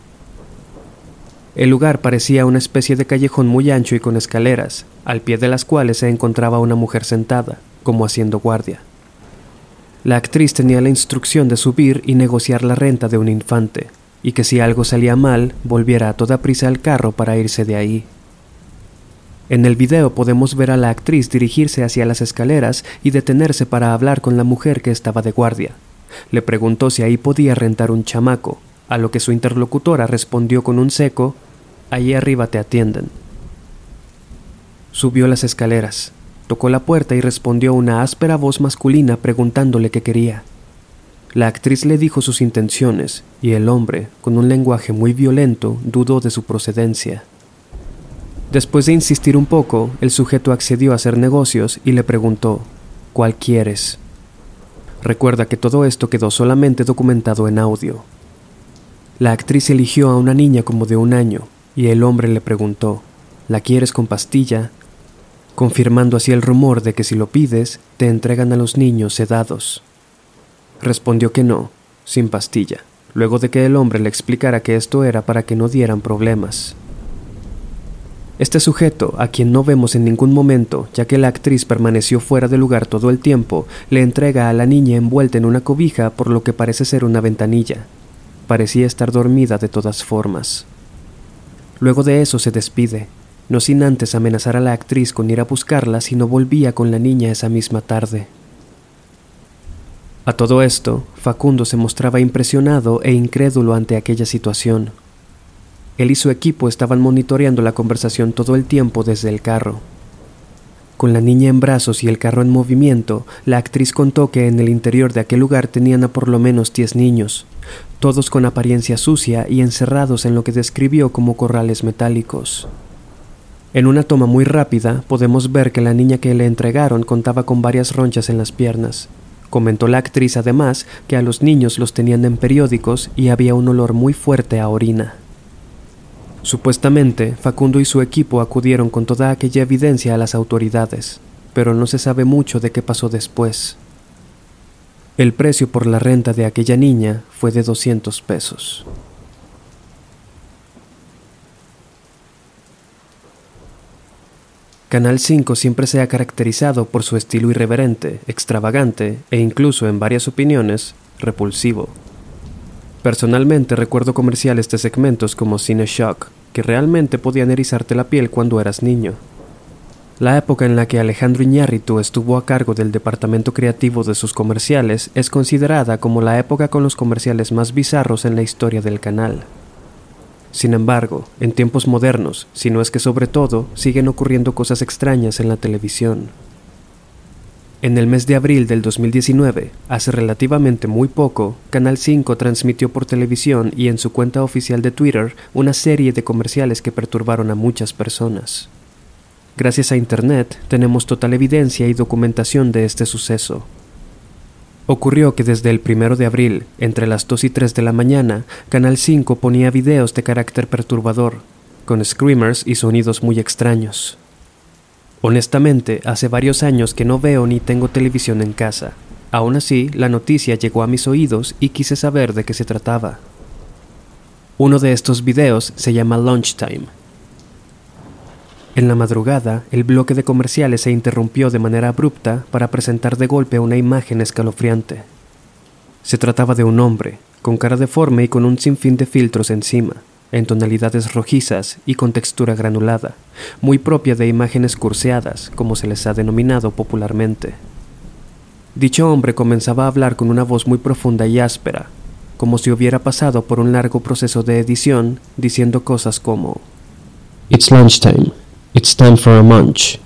El 1.56 1.70
lugar 1.70 2.00
parecía 2.00 2.46
una 2.46 2.58
especie 2.58 2.94
de 2.94 3.06
callejón 3.06 3.48
muy 3.48 3.70
ancho 3.72 3.96
y 3.96 4.00
con 4.00 4.16
escaleras, 4.16 4.86
al 5.04 5.20
pie 5.20 5.36
de 5.36 5.48
las 5.48 5.64
cuales 5.64 5.98
se 5.98 6.08
encontraba 6.08 6.60
una 6.60 6.76
mujer 6.76 7.04
sentada, 7.04 7.58
como 7.82 8.04
haciendo 8.04 8.38
guardia. 8.38 8.80
La 10.04 10.16
actriz 10.16 10.54
tenía 10.54 10.80
la 10.80 10.88
instrucción 10.88 11.48
de 11.48 11.56
subir 11.56 12.02
y 12.06 12.14
negociar 12.14 12.62
la 12.62 12.76
renta 12.76 13.08
de 13.08 13.18
un 13.18 13.28
infante, 13.28 13.88
y 14.22 14.32
que 14.32 14.44
si 14.44 14.60
algo 14.60 14.84
salía 14.84 15.16
mal, 15.16 15.54
volviera 15.64 16.10
a 16.10 16.12
toda 16.12 16.38
prisa 16.38 16.68
al 16.68 16.80
carro 16.80 17.12
para 17.12 17.36
irse 17.36 17.64
de 17.64 17.76
ahí. 17.76 18.04
En 19.48 19.66
el 19.66 19.74
video 19.74 20.14
podemos 20.14 20.54
ver 20.54 20.70
a 20.70 20.76
la 20.76 20.90
actriz 20.90 21.28
dirigirse 21.28 21.82
hacia 21.82 22.06
las 22.06 22.20
escaleras 22.20 22.84
y 23.02 23.10
detenerse 23.10 23.66
para 23.66 23.92
hablar 23.92 24.20
con 24.20 24.36
la 24.36 24.44
mujer 24.44 24.82
que 24.82 24.92
estaba 24.92 25.22
de 25.22 25.32
guardia. 25.32 25.72
Le 26.30 26.42
preguntó 26.42 26.90
si 26.90 27.02
ahí 27.02 27.16
podía 27.16 27.54
rentar 27.54 27.90
un 27.90 28.04
chamaco, 28.04 28.58
a 28.88 28.98
lo 28.98 29.10
que 29.10 29.20
su 29.20 29.32
interlocutora 29.32 30.06
respondió 30.06 30.62
con 30.62 30.78
un 30.78 30.90
seco, 30.90 31.34
Allí 31.90 32.14
arriba 32.14 32.46
te 32.46 32.58
atienden. 32.58 33.08
Subió 34.92 35.26
las 35.26 35.42
escaleras, 35.42 36.12
tocó 36.46 36.68
la 36.68 36.80
puerta 36.80 37.16
y 37.16 37.20
respondió 37.20 37.74
una 37.74 38.02
áspera 38.02 38.36
voz 38.36 38.60
masculina 38.60 39.16
preguntándole 39.16 39.90
qué 39.90 40.02
quería. 40.02 40.44
La 41.32 41.48
actriz 41.48 41.84
le 41.84 41.98
dijo 41.98 42.22
sus 42.22 42.40
intenciones 42.40 43.24
y 43.42 43.52
el 43.52 43.68
hombre, 43.68 44.08
con 44.20 44.38
un 44.38 44.48
lenguaje 44.48 44.92
muy 44.92 45.12
violento, 45.12 45.78
dudó 45.84 46.20
de 46.20 46.30
su 46.30 46.44
procedencia. 46.44 47.24
Después 48.52 48.86
de 48.86 48.92
insistir 48.92 49.36
un 49.36 49.46
poco, 49.46 49.90
el 50.00 50.10
sujeto 50.10 50.52
accedió 50.52 50.92
a 50.92 50.96
hacer 50.96 51.18
negocios 51.18 51.80
y 51.84 51.92
le 51.92 52.04
preguntó, 52.04 52.60
¿cuál 53.12 53.34
quieres? 53.34 53.98
Recuerda 55.02 55.47
que 55.47 55.57
todo 55.57 55.85
esto 55.85 56.11
quedó 56.11 56.30
solamente 56.30 56.85
documentado 56.85 57.49
en 57.49 57.59
audio. 57.59 58.02
La 59.19 59.33
actriz 59.33 59.71
eligió 59.71 60.11
a 60.11 60.19
una 60.19 60.35
niña 60.35 60.62
como 60.62 60.87
de 60.87 60.97
un 60.97 61.14
año 61.14 61.49
y 61.76 61.88
el 61.88 62.02
hombre 62.02 62.28
le 62.28 62.40
preguntó, 62.40 63.02
¿la 63.49 63.61
quieres 63.61 63.92
con 63.92 64.07
pastilla? 64.07 64.71
confirmando 65.61 66.16
así 66.16 66.33
el 66.33 66.40
rumor 66.40 66.83
de 66.83 66.95
que 66.95 67.04
si 67.04 67.14
lo 67.14 67.26
pides, 67.26 67.80
te 67.99 68.09
entregan 68.09 68.50
a 68.54 68.57
los 68.57 68.78
niños 68.78 69.12
sedados. 69.12 69.83
Respondió 70.80 71.33
que 71.33 71.45
no, 71.45 71.71
sin 72.07 72.30
pastilla, 72.30 72.78
luego 73.12 73.38
de 73.38 73.50
que 73.50 73.66
el 73.66 73.76
hombre 73.76 73.99
le 73.99 74.09
explicara 74.09 74.61
que 74.61 74.76
esto 74.76 75.04
era 75.04 75.21
para 75.21 75.42
que 75.42 75.57
no 75.57 75.69
dieran 75.69 76.00
problemas. 76.00 76.76
Este 78.40 78.59
sujeto, 78.59 79.14
a 79.18 79.28
quien 79.28 79.52
no 79.52 79.64
vemos 79.64 79.94
en 79.94 80.06
ningún 80.06 80.32
momento, 80.32 80.88
ya 80.94 81.04
que 81.04 81.18
la 81.18 81.28
actriz 81.28 81.66
permaneció 81.66 82.20
fuera 82.20 82.49
del 82.49 82.61
lugar 82.61 82.87
todo 82.87 83.11
el 83.11 83.18
tiempo, 83.18 83.66
le 83.90 84.00
entrega 84.00 84.49
a 84.49 84.54
la 84.54 84.64
niña 84.64 84.97
envuelta 84.97 85.37
en 85.37 85.44
una 85.44 85.61
cobija 85.61 86.09
por 86.09 86.30
lo 86.30 86.42
que 86.42 86.54
parece 86.54 86.87
ser 86.87 87.04
una 87.04 87.20
ventanilla. 87.20 87.85
Parecía 88.47 88.87
estar 88.87 89.12
dormida 89.12 89.59
de 89.59 89.68
todas 89.68 90.04
formas. 90.04 90.64
Luego 91.80 92.02
de 92.02 92.23
eso 92.23 92.38
se 92.38 92.50
despide, 92.50 93.09
no 93.50 93.61
sin 93.61 93.82
antes 93.82 94.14
amenazar 94.14 94.56
a 94.56 94.61
la 94.61 94.73
actriz 94.73 95.12
con 95.12 95.28
ir 95.28 95.38
a 95.38 95.44
buscarla 95.44 96.00
si 96.00 96.16
no 96.16 96.26
volvía 96.26 96.75
con 96.75 96.90
la 96.90 96.99
niña 96.99 97.30
esa 97.30 97.50
misma 97.50 97.82
tarde. 97.82 98.26
A 100.25 100.32
todo 100.32 100.62
esto, 100.62 101.04
Facundo 101.14 101.66
se 101.66 101.76
mostraba 101.76 102.20
impresionado 102.20 103.02
e 103.02 103.12
incrédulo 103.12 103.75
ante 103.75 103.99
aquella 103.99 104.25
situación, 104.25 104.92
él 106.02 106.11
y 106.11 106.14
su 106.14 106.30
equipo 106.30 106.69
estaban 106.69 107.00
monitoreando 107.00 107.62
la 107.62 107.73
conversación 107.73 108.33
todo 108.33 108.54
el 108.57 108.64
tiempo 108.64 109.04
desde 109.04 109.28
el 109.28 109.40
carro. 109.40 109.80
Con 110.97 111.14
la 111.14 111.23
niña 111.23 111.49
en 111.49 111.61
brazos 111.61 112.04
y 112.04 112.09
el 112.09 112.19
carro 112.19 112.42
en 112.42 112.50
movimiento, 112.50 113.25
la 113.47 113.57
actriz 113.57 113.92
contó 113.92 114.30
que 114.30 114.49
en 114.49 114.61
el 114.61 114.69
interior 114.69 115.14
de 115.14 115.21
aquel 115.21 115.40
lugar 115.40 115.66
tenían 115.66 116.04
a 116.04 116.09
por 116.09 116.28
lo 116.28 116.38
menos 116.38 116.75
diez 116.75 116.95
niños, 116.95 117.47
todos 118.00 118.28
con 118.28 118.45
apariencia 118.45 118.99
sucia 118.99 119.47
y 119.49 119.62
encerrados 119.62 120.26
en 120.26 120.35
lo 120.35 120.45
que 120.45 120.52
describió 120.52 121.11
como 121.11 121.38
corrales 121.38 121.85
metálicos. 121.85 122.69
En 123.73 123.87
una 123.87 124.02
toma 124.02 124.26
muy 124.26 124.45
rápida 124.45 125.02
podemos 125.07 125.52
ver 125.52 125.73
que 125.73 125.80
la 125.80 125.95
niña 125.95 126.19
que 126.19 126.35
le 126.35 126.45
entregaron 126.45 127.02
contaba 127.02 127.45
con 127.45 127.62
varias 127.62 127.95
ronchas 127.95 128.28
en 128.28 128.37
las 128.37 128.52
piernas. 128.52 129.09
Comentó 129.49 129.88
la 129.88 129.99
actriz 129.99 130.37
además 130.37 130.87
que 131.09 131.16
a 131.16 131.23
los 131.23 131.40
niños 131.40 131.78
los 131.78 131.95
tenían 131.95 132.25
en 132.25 132.37
periódicos 132.37 133.11
y 133.16 133.28
había 133.28 133.54
un 133.54 133.69
olor 133.69 133.92
muy 133.92 134.12
fuerte 134.12 134.61
a 134.61 134.69
orina. 134.69 135.14
Supuestamente, 136.42 137.37
Facundo 137.37 137.80
y 137.80 137.85
su 137.85 138.00
equipo 138.00 138.40
acudieron 138.40 138.88
con 138.88 139.04
toda 139.04 139.30
aquella 139.30 139.62
evidencia 139.62 140.14
a 140.14 140.18
las 140.18 140.35
autoridades, 140.35 141.20
pero 141.52 141.75
no 141.75 141.87
se 141.87 141.99
sabe 141.99 142.25
mucho 142.25 142.61
de 142.61 142.73
qué 142.73 142.82
pasó 142.82 143.09
después. 143.09 143.76
El 145.18 145.35
precio 145.35 145.68
por 145.68 145.87
la 145.87 145.99
renta 145.99 146.32
de 146.32 146.47
aquella 146.47 146.76
niña 146.76 147.25
fue 147.30 147.52
de 147.52 147.62
200 147.62 148.23
pesos. 148.23 148.87
Canal 154.88 155.20
5 155.20 155.54
siempre 155.54 155.87
se 155.87 156.00
ha 156.00 156.09
caracterizado 156.09 156.87
por 156.87 157.04
su 157.04 157.16
estilo 157.16 157.50
irreverente, 157.50 158.18
extravagante 158.26 159.18
e 159.30 159.38
incluso, 159.38 159.87
en 159.87 160.00
varias 160.00 160.26
opiniones, 160.26 160.94
repulsivo. 161.20 161.90
Personalmente 163.02 163.76
recuerdo 163.76 164.12
comerciales 164.12 164.69
de 164.69 164.76
segmentos 164.76 165.35
como 165.35 165.59
Cine 165.59 165.87
Shock, 165.87 166.28
que 166.52 166.62
realmente 166.62 167.19
podían 167.19 167.50
erizarte 167.50 167.95
la 167.95 168.04
piel 168.04 168.28
cuando 168.28 168.61
eras 168.61 168.83
niño. 168.83 169.14
La 170.19 170.37
época 170.37 170.66
en 170.66 170.76
la 170.76 170.87
que 170.87 171.00
Alejandro 171.00 171.42
Iñárritu 171.42 171.99
estuvo 171.99 172.37
a 172.37 172.45
cargo 172.45 172.75
del 172.75 172.92
departamento 172.92 173.54
creativo 173.54 174.04
de 174.04 174.14
sus 174.14 174.35
comerciales 174.35 175.11
es 175.14 175.30
considerada 175.30 175.97
como 175.97 176.21
la 176.21 176.38
época 176.38 176.69
con 176.69 176.83
los 176.83 176.95
comerciales 176.95 177.52
más 177.52 177.73
bizarros 177.73 178.26
en 178.26 178.37
la 178.37 178.42
historia 178.42 178.83
del 178.83 179.00
canal. 179.00 179.45
Sin 180.52 180.75
embargo, 180.75 181.25
en 181.40 181.52
tiempos 181.52 181.88
modernos, 181.88 182.49
si 182.52 182.69
no 182.69 182.83
es 182.83 182.90
que 182.90 182.99
sobre 182.99 183.28
todo, 183.28 183.66
siguen 183.73 184.09
ocurriendo 184.09 184.54
cosas 184.54 184.83
extrañas 184.83 185.40
en 185.40 185.49
la 185.49 185.57
televisión. 185.57 186.28
En 187.82 187.96
el 187.96 188.06
mes 188.06 188.26
de 188.26 188.34
abril 188.34 188.66
del 188.66 188.82
2019, 188.82 189.70
hace 189.88 190.12
relativamente 190.12 190.87
muy 190.87 191.08
poco, 191.08 191.56
Canal 191.70 191.96
5 191.96 192.37
transmitió 192.37 192.90
por 192.90 193.06
televisión 193.06 193.72
y 193.75 193.88
en 193.88 193.96
su 193.96 194.12
cuenta 194.12 194.42
oficial 194.42 194.82
de 194.82 194.90
Twitter 194.90 195.34
una 195.54 195.72
serie 195.72 196.12
de 196.12 196.22
comerciales 196.22 196.82
que 196.82 196.92
perturbaron 196.92 197.50
a 197.50 197.54
muchas 197.54 197.94
personas. 197.94 198.68
Gracias 199.56 199.92
a 199.92 199.96
Internet 199.96 200.58
tenemos 200.68 201.06
total 201.06 201.32
evidencia 201.32 201.87
y 201.87 201.94
documentación 201.94 202.70
de 202.70 202.84
este 202.84 203.06
suceso. 203.06 203.64
Ocurrió 204.87 205.34
que 205.34 205.44
desde 205.44 205.70
el 205.70 205.80
primero 205.80 206.16
de 206.16 206.26
abril, 206.26 206.64
entre 206.80 207.06
las 207.06 207.26
2 207.28 207.44
y 207.44 207.50
3 207.50 207.75
de 207.75 207.80
la 207.80 207.92
mañana, 207.92 208.44
Canal 208.68 208.99
5 208.99 209.37
ponía 209.37 209.70
videos 209.70 210.12
de 210.12 210.22
carácter 210.22 210.66
perturbador, 210.66 211.38
con 211.87 212.04
screamers 212.04 212.62
y 212.66 212.75
sonidos 212.75 213.22
muy 213.22 213.38
extraños. 213.38 214.18
Honestamente, 215.22 216.00
hace 216.06 216.28
varios 216.28 216.62
años 216.62 216.94
que 216.94 217.04
no 217.04 217.18
veo 217.18 217.46
ni 217.46 217.60
tengo 217.60 217.88
televisión 217.88 218.40
en 218.40 218.52
casa. 218.52 218.92
Aún 219.30 219.56
así, 219.56 219.90
la 219.90 220.08
noticia 220.08 220.54
llegó 220.54 220.82
a 220.82 220.86
mis 220.86 221.06
oídos 221.06 221.54
y 221.60 221.68
quise 221.68 221.94
saber 221.94 222.32
de 222.32 222.44
qué 222.44 222.54
se 222.54 222.64
trataba. 222.64 223.18
Uno 224.56 224.78
de 224.78 224.92
estos 224.92 225.22
videos 225.22 225.72
se 225.76 225.92
llama 225.92 226.16
Lunchtime. 226.16 226.86
En 228.74 228.88
la 228.88 228.94
madrugada, 228.94 229.64
el 229.70 229.84
bloque 229.84 230.14
de 230.14 230.24
comerciales 230.24 230.82
se 230.82 230.90
interrumpió 230.90 231.50
de 231.50 231.58
manera 231.58 231.88
abrupta 231.88 232.44
para 232.50 232.70
presentar 232.70 233.18
de 233.18 233.26
golpe 233.26 233.58
una 233.58 233.76
imagen 233.76 234.20
escalofriante. 234.20 235.02
Se 236.02 236.16
trataba 236.16 236.54
de 236.54 236.64
un 236.64 236.80
hombre, 236.80 237.18
con 237.42 237.58
cara 237.58 237.76
deforme 237.76 238.24
y 238.24 238.28
con 238.28 238.46
un 238.46 238.58
sinfín 238.58 238.96
de 238.96 239.06
filtros 239.06 239.50
encima 239.50 239.96
en 240.32 240.46
tonalidades 240.46 241.14
rojizas 241.14 241.78
y 241.87 241.94
con 241.94 242.12
textura 242.12 242.54
granulada, 242.54 243.14
muy 243.60 243.78
propia 243.78 244.14
de 244.14 244.28
imágenes 244.28 244.76
curseadas, 244.76 245.50
como 245.54 245.76
se 245.76 245.87
les 245.87 246.06
ha 246.06 246.14
denominado 246.14 246.70
popularmente. 246.70 247.54
Dicho 248.75 249.12
hombre 249.12 249.34
comenzaba 249.34 249.84
a 249.84 249.88
hablar 249.88 250.16
con 250.16 250.30
una 250.30 250.44
voz 250.44 250.66
muy 250.66 250.78
profunda 250.78 251.26
y 251.26 251.40
áspera, 251.40 251.87
como 252.37 252.56
si 252.58 252.70
hubiera 252.70 253.00
pasado 253.00 253.42
por 253.42 253.60
un 253.60 253.72
largo 253.72 254.00
proceso 254.00 254.42
de 254.42 254.60
edición, 254.60 255.20
diciendo 255.37 255.84
cosas 255.84 256.20
como 256.20 256.60
It's 257.49 257.70
lunchtime. 257.70 258.32
It's 258.72 258.94
time 258.94 259.16
for 259.16 259.32
a 259.32 259.42
munch. 259.42 259.99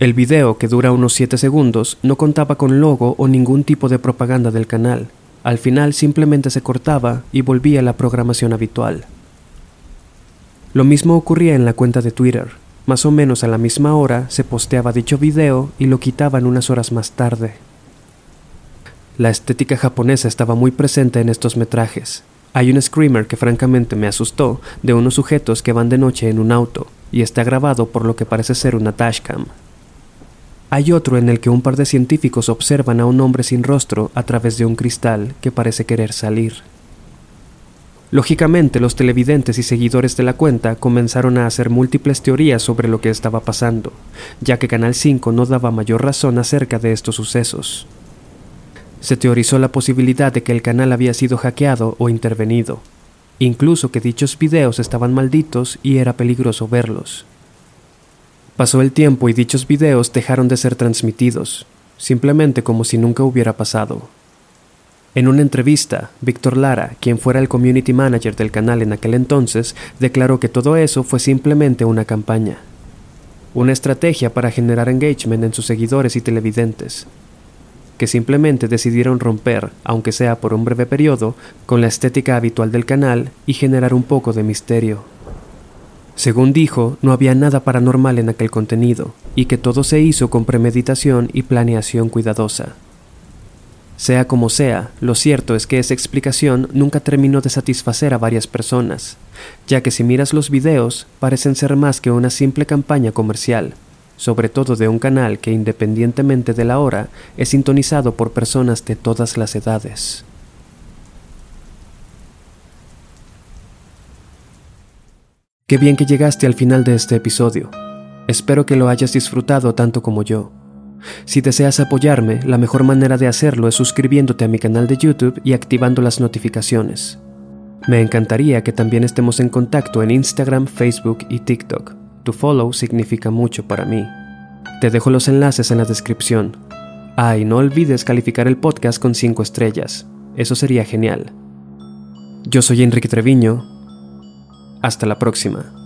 El 0.00 0.14
video, 0.14 0.58
que 0.58 0.68
dura 0.68 0.92
unos 0.92 1.12
7 1.12 1.36
segundos, 1.36 1.98
no 2.02 2.16
contaba 2.16 2.54
con 2.54 2.80
logo 2.80 3.14
o 3.18 3.28
ningún 3.28 3.64
tipo 3.64 3.88
de 3.88 3.98
propaganda 3.98 4.50
del 4.50 4.66
canal. 4.66 5.08
Al 5.48 5.56
final 5.56 5.94
simplemente 5.94 6.50
se 6.50 6.60
cortaba 6.60 7.22
y 7.32 7.40
volvía 7.40 7.80
a 7.80 7.82
la 7.82 7.94
programación 7.94 8.52
habitual. 8.52 9.06
Lo 10.74 10.84
mismo 10.84 11.16
ocurría 11.16 11.54
en 11.54 11.64
la 11.64 11.72
cuenta 11.72 12.02
de 12.02 12.10
Twitter. 12.10 12.48
Más 12.84 13.06
o 13.06 13.10
menos 13.10 13.42
a 13.44 13.48
la 13.48 13.56
misma 13.56 13.96
hora 13.96 14.28
se 14.28 14.44
posteaba 14.44 14.92
dicho 14.92 15.16
video 15.16 15.70
y 15.78 15.86
lo 15.86 16.00
quitaban 16.00 16.44
unas 16.44 16.68
horas 16.68 16.92
más 16.92 17.12
tarde. 17.12 17.54
La 19.16 19.30
estética 19.30 19.78
japonesa 19.78 20.28
estaba 20.28 20.54
muy 20.54 20.70
presente 20.70 21.18
en 21.22 21.30
estos 21.30 21.56
metrajes. 21.56 22.24
Hay 22.52 22.70
un 22.70 22.82
screamer 22.82 23.26
que 23.26 23.38
francamente 23.38 23.96
me 23.96 24.06
asustó 24.06 24.60
de 24.82 24.92
unos 24.92 25.14
sujetos 25.14 25.62
que 25.62 25.72
van 25.72 25.88
de 25.88 25.96
noche 25.96 26.28
en 26.28 26.40
un 26.40 26.52
auto 26.52 26.88
y 27.10 27.22
está 27.22 27.42
grabado 27.42 27.86
por 27.86 28.04
lo 28.04 28.16
que 28.16 28.26
parece 28.26 28.54
ser 28.54 28.76
una 28.76 28.92
dashcam. 28.92 29.46
Hay 30.70 30.92
otro 30.92 31.16
en 31.16 31.30
el 31.30 31.40
que 31.40 31.48
un 31.48 31.62
par 31.62 31.76
de 31.76 31.86
científicos 31.86 32.50
observan 32.50 33.00
a 33.00 33.06
un 33.06 33.20
hombre 33.22 33.42
sin 33.42 33.62
rostro 33.62 34.10
a 34.14 34.24
través 34.24 34.58
de 34.58 34.66
un 34.66 34.76
cristal 34.76 35.34
que 35.40 35.50
parece 35.50 35.86
querer 35.86 36.12
salir. 36.12 36.56
Lógicamente, 38.10 38.80
los 38.80 38.94
televidentes 38.94 39.58
y 39.58 39.62
seguidores 39.62 40.16
de 40.16 40.24
la 40.24 40.34
cuenta 40.34 40.76
comenzaron 40.76 41.38
a 41.38 41.46
hacer 41.46 41.68
múltiples 41.68 42.22
teorías 42.22 42.62
sobre 42.62 42.88
lo 42.88 43.00
que 43.00 43.10
estaba 43.10 43.40
pasando, 43.40 43.92
ya 44.40 44.58
que 44.58 44.68
Canal 44.68 44.94
5 44.94 45.32
no 45.32 45.46
daba 45.46 45.70
mayor 45.70 46.04
razón 46.04 46.38
acerca 46.38 46.78
de 46.78 46.92
estos 46.92 47.16
sucesos. 47.16 47.86
Se 49.00 49.16
teorizó 49.16 49.58
la 49.58 49.72
posibilidad 49.72 50.32
de 50.32 50.42
que 50.42 50.52
el 50.52 50.62
canal 50.62 50.92
había 50.92 51.14
sido 51.14 51.36
hackeado 51.36 51.96
o 51.98 52.08
intervenido, 52.08 52.80
incluso 53.38 53.90
que 53.90 54.00
dichos 54.00 54.38
videos 54.38 54.78
estaban 54.78 55.14
malditos 55.14 55.78
y 55.82 55.98
era 55.98 56.14
peligroso 56.14 56.66
verlos. 56.66 57.24
Pasó 58.58 58.80
el 58.80 58.90
tiempo 58.90 59.28
y 59.28 59.34
dichos 59.34 59.68
videos 59.68 60.12
dejaron 60.12 60.48
de 60.48 60.56
ser 60.56 60.74
transmitidos, 60.74 61.64
simplemente 61.96 62.64
como 62.64 62.82
si 62.82 62.98
nunca 62.98 63.22
hubiera 63.22 63.52
pasado. 63.56 64.08
En 65.14 65.28
una 65.28 65.42
entrevista, 65.42 66.10
Víctor 66.22 66.56
Lara, 66.56 66.96
quien 66.98 67.20
fuera 67.20 67.38
el 67.38 67.48
community 67.48 67.92
manager 67.92 68.34
del 68.34 68.50
canal 68.50 68.82
en 68.82 68.92
aquel 68.92 69.14
entonces, 69.14 69.76
declaró 70.00 70.40
que 70.40 70.48
todo 70.48 70.76
eso 70.76 71.04
fue 71.04 71.20
simplemente 71.20 71.84
una 71.84 72.04
campaña, 72.04 72.58
una 73.54 73.70
estrategia 73.70 74.34
para 74.34 74.50
generar 74.50 74.88
engagement 74.88 75.44
en 75.44 75.54
sus 75.54 75.66
seguidores 75.66 76.16
y 76.16 76.20
televidentes, 76.20 77.06
que 77.96 78.08
simplemente 78.08 78.66
decidieron 78.66 79.20
romper, 79.20 79.70
aunque 79.84 80.10
sea 80.10 80.40
por 80.40 80.52
un 80.52 80.64
breve 80.64 80.86
periodo, 80.86 81.36
con 81.64 81.80
la 81.80 81.86
estética 81.86 82.34
habitual 82.34 82.72
del 82.72 82.86
canal 82.86 83.30
y 83.46 83.52
generar 83.52 83.94
un 83.94 84.02
poco 84.02 84.32
de 84.32 84.42
misterio. 84.42 85.04
Según 86.18 86.52
dijo, 86.52 86.98
no 87.00 87.12
había 87.12 87.36
nada 87.36 87.60
paranormal 87.60 88.18
en 88.18 88.28
aquel 88.28 88.50
contenido, 88.50 89.14
y 89.36 89.44
que 89.44 89.56
todo 89.56 89.84
se 89.84 90.00
hizo 90.00 90.30
con 90.30 90.44
premeditación 90.44 91.30
y 91.32 91.42
planeación 91.44 92.08
cuidadosa. 92.08 92.74
Sea 93.96 94.26
como 94.26 94.48
sea, 94.48 94.90
lo 95.00 95.14
cierto 95.14 95.54
es 95.54 95.68
que 95.68 95.78
esa 95.78 95.94
explicación 95.94 96.70
nunca 96.72 96.98
terminó 96.98 97.40
de 97.40 97.50
satisfacer 97.50 98.14
a 98.14 98.18
varias 98.18 98.48
personas, 98.48 99.16
ya 99.68 99.80
que 99.80 99.92
si 99.92 100.02
miras 100.02 100.32
los 100.32 100.50
videos 100.50 101.06
parecen 101.20 101.54
ser 101.54 101.76
más 101.76 102.00
que 102.00 102.10
una 102.10 102.30
simple 102.30 102.66
campaña 102.66 103.12
comercial, 103.12 103.74
sobre 104.16 104.48
todo 104.48 104.74
de 104.74 104.88
un 104.88 104.98
canal 104.98 105.38
que 105.38 105.52
independientemente 105.52 106.52
de 106.52 106.64
la 106.64 106.80
hora 106.80 107.10
es 107.36 107.50
sintonizado 107.50 108.16
por 108.16 108.32
personas 108.32 108.84
de 108.84 108.96
todas 108.96 109.36
las 109.36 109.54
edades. 109.54 110.24
Qué 115.68 115.76
bien 115.76 115.96
que 115.96 116.06
llegaste 116.06 116.46
al 116.46 116.54
final 116.54 116.82
de 116.82 116.94
este 116.94 117.16
episodio. 117.16 117.70
Espero 118.26 118.64
que 118.64 118.74
lo 118.74 118.88
hayas 118.88 119.12
disfrutado 119.12 119.74
tanto 119.74 120.02
como 120.02 120.22
yo. 120.22 120.50
Si 121.26 121.42
deseas 121.42 121.78
apoyarme, 121.78 122.40
la 122.46 122.56
mejor 122.56 122.84
manera 122.84 123.18
de 123.18 123.26
hacerlo 123.26 123.68
es 123.68 123.74
suscribiéndote 123.74 124.46
a 124.46 124.48
mi 124.48 124.58
canal 124.58 124.86
de 124.86 124.96
YouTube 124.96 125.38
y 125.44 125.52
activando 125.52 126.00
las 126.00 126.20
notificaciones. 126.20 127.18
Me 127.86 128.00
encantaría 128.00 128.64
que 128.64 128.72
también 128.72 129.04
estemos 129.04 129.40
en 129.40 129.50
contacto 129.50 130.02
en 130.02 130.10
Instagram, 130.10 130.68
Facebook 130.68 131.26
y 131.28 131.40
TikTok. 131.40 131.94
Tu 132.22 132.32
follow 132.32 132.72
significa 132.72 133.30
mucho 133.30 133.68
para 133.68 133.84
mí. 133.84 134.06
Te 134.80 134.88
dejo 134.88 135.10
los 135.10 135.28
enlaces 135.28 135.70
en 135.70 135.76
la 135.76 135.84
descripción. 135.84 136.56
Ah, 137.18 137.36
y 137.36 137.44
no 137.44 137.58
olvides 137.58 138.06
calificar 138.06 138.48
el 138.48 138.56
podcast 138.56 138.98
con 138.98 139.14
5 139.14 139.42
estrellas. 139.42 140.06
Eso 140.34 140.54
sería 140.54 140.86
genial. 140.86 141.30
Yo 142.46 142.62
soy 142.62 142.82
Enrique 142.82 143.08
Treviño. 143.08 143.77
Hasta 144.82 145.06
la 145.06 145.18
próxima. 145.18 145.77